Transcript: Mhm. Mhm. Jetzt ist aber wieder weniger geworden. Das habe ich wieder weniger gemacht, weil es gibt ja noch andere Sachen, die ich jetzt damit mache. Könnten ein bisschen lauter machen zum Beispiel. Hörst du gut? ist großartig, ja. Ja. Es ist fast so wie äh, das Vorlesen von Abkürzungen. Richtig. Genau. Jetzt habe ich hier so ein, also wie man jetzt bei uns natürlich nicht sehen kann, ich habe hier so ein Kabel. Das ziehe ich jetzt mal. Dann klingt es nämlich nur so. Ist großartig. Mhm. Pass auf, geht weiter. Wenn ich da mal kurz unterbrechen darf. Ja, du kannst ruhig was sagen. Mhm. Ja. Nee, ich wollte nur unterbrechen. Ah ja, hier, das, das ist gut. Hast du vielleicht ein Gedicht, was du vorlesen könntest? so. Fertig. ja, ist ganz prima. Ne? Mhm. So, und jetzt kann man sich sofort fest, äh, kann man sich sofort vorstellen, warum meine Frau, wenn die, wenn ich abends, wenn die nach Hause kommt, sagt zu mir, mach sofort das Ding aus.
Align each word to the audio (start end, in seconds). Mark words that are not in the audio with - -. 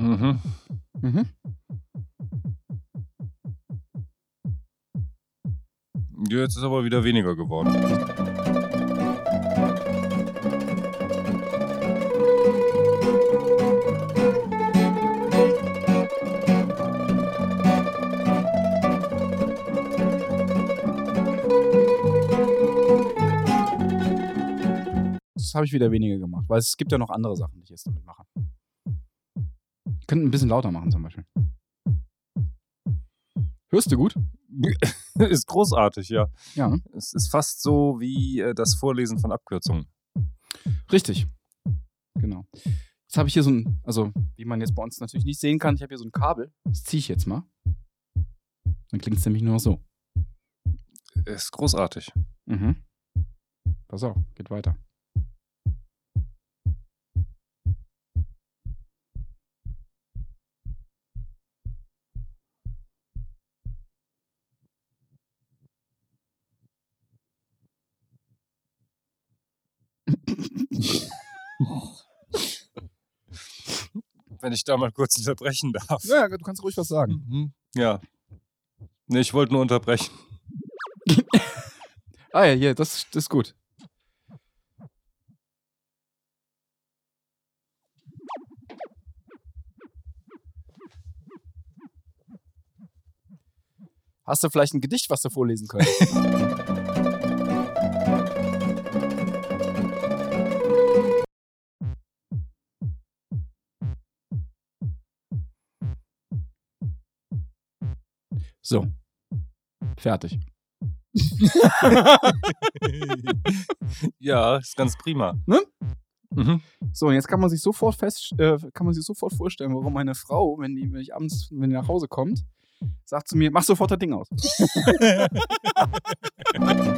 Mhm. 0.00 0.40
Mhm. 1.02 1.26
Jetzt 6.30 6.56
ist 6.56 6.62
aber 6.62 6.84
wieder 6.84 7.04
weniger 7.04 7.36
geworden. 7.36 7.74
Das 25.34 25.54
habe 25.54 25.66
ich 25.66 25.72
wieder 25.72 25.90
weniger 25.90 26.18
gemacht, 26.18 26.44
weil 26.48 26.60
es 26.60 26.76
gibt 26.76 26.90
ja 26.90 26.96
noch 26.96 27.10
andere 27.10 27.36
Sachen, 27.36 27.56
die 27.56 27.64
ich 27.64 27.70
jetzt 27.70 27.86
damit 27.86 28.04
mache. 28.04 28.22
Könnten 30.10 30.26
ein 30.26 30.32
bisschen 30.32 30.48
lauter 30.48 30.72
machen 30.72 30.90
zum 30.90 31.04
Beispiel. 31.04 31.24
Hörst 33.70 33.92
du 33.92 33.96
gut? 33.96 34.16
ist 35.20 35.46
großartig, 35.46 36.08
ja. 36.08 36.26
Ja. 36.56 36.76
Es 36.92 37.12
ist 37.12 37.30
fast 37.30 37.62
so 37.62 38.00
wie 38.00 38.40
äh, 38.40 38.52
das 38.52 38.74
Vorlesen 38.74 39.20
von 39.20 39.30
Abkürzungen. 39.30 39.86
Richtig. 40.90 41.28
Genau. 42.18 42.44
Jetzt 42.52 43.18
habe 43.18 43.28
ich 43.28 43.34
hier 43.34 43.44
so 43.44 43.50
ein, 43.50 43.80
also 43.84 44.10
wie 44.34 44.44
man 44.46 44.60
jetzt 44.60 44.74
bei 44.74 44.82
uns 44.82 44.98
natürlich 44.98 45.26
nicht 45.26 45.38
sehen 45.38 45.60
kann, 45.60 45.76
ich 45.76 45.82
habe 45.82 45.90
hier 45.92 45.98
so 45.98 46.06
ein 46.06 46.10
Kabel. 46.10 46.52
Das 46.64 46.82
ziehe 46.82 46.98
ich 46.98 47.06
jetzt 47.06 47.28
mal. 47.28 47.44
Dann 48.90 49.00
klingt 49.00 49.18
es 49.18 49.24
nämlich 49.24 49.44
nur 49.44 49.60
so. 49.60 49.80
Ist 51.24 51.52
großartig. 51.52 52.10
Mhm. 52.46 52.82
Pass 53.86 54.02
auf, 54.02 54.16
geht 54.34 54.50
weiter. 54.50 54.76
Wenn 74.40 74.52
ich 74.52 74.64
da 74.64 74.76
mal 74.76 74.90
kurz 74.90 75.18
unterbrechen 75.18 75.72
darf. 75.72 76.02
Ja, 76.04 76.28
du 76.28 76.38
kannst 76.38 76.62
ruhig 76.62 76.76
was 76.76 76.88
sagen. 76.88 77.24
Mhm. 77.28 77.52
Ja. 77.74 78.00
Nee, 79.06 79.20
ich 79.20 79.34
wollte 79.34 79.52
nur 79.52 79.62
unterbrechen. 79.62 80.12
Ah 82.32 82.44
ja, 82.44 82.54
hier, 82.54 82.74
das, 82.76 83.06
das 83.10 83.24
ist 83.24 83.28
gut. 83.28 83.56
Hast 94.24 94.44
du 94.44 94.48
vielleicht 94.48 94.74
ein 94.74 94.80
Gedicht, 94.80 95.10
was 95.10 95.22
du 95.22 95.30
vorlesen 95.30 95.66
könntest? 95.66 96.00
so. 108.62 108.86
Fertig. 109.96 110.38
ja, 114.18 114.58
ist 114.58 114.76
ganz 114.76 114.96
prima. 114.96 115.34
Ne? 115.46 115.60
Mhm. 116.30 116.60
So, 116.92 117.08
und 117.08 117.14
jetzt 117.14 117.26
kann 117.26 117.40
man 117.40 117.50
sich 117.50 117.60
sofort 117.60 117.96
fest, 117.96 118.32
äh, 118.38 118.56
kann 118.72 118.86
man 118.86 118.94
sich 118.94 119.04
sofort 119.04 119.34
vorstellen, 119.34 119.74
warum 119.74 119.92
meine 119.92 120.14
Frau, 120.14 120.56
wenn 120.58 120.76
die, 120.76 120.92
wenn 120.92 121.00
ich 121.00 121.12
abends, 121.14 121.48
wenn 121.50 121.70
die 121.70 121.76
nach 121.76 121.88
Hause 121.88 122.06
kommt, 122.06 122.44
sagt 123.04 123.26
zu 123.28 123.36
mir, 123.36 123.50
mach 123.50 123.64
sofort 123.64 123.90
das 123.90 123.98
Ding 123.98 124.12
aus. 124.12 124.28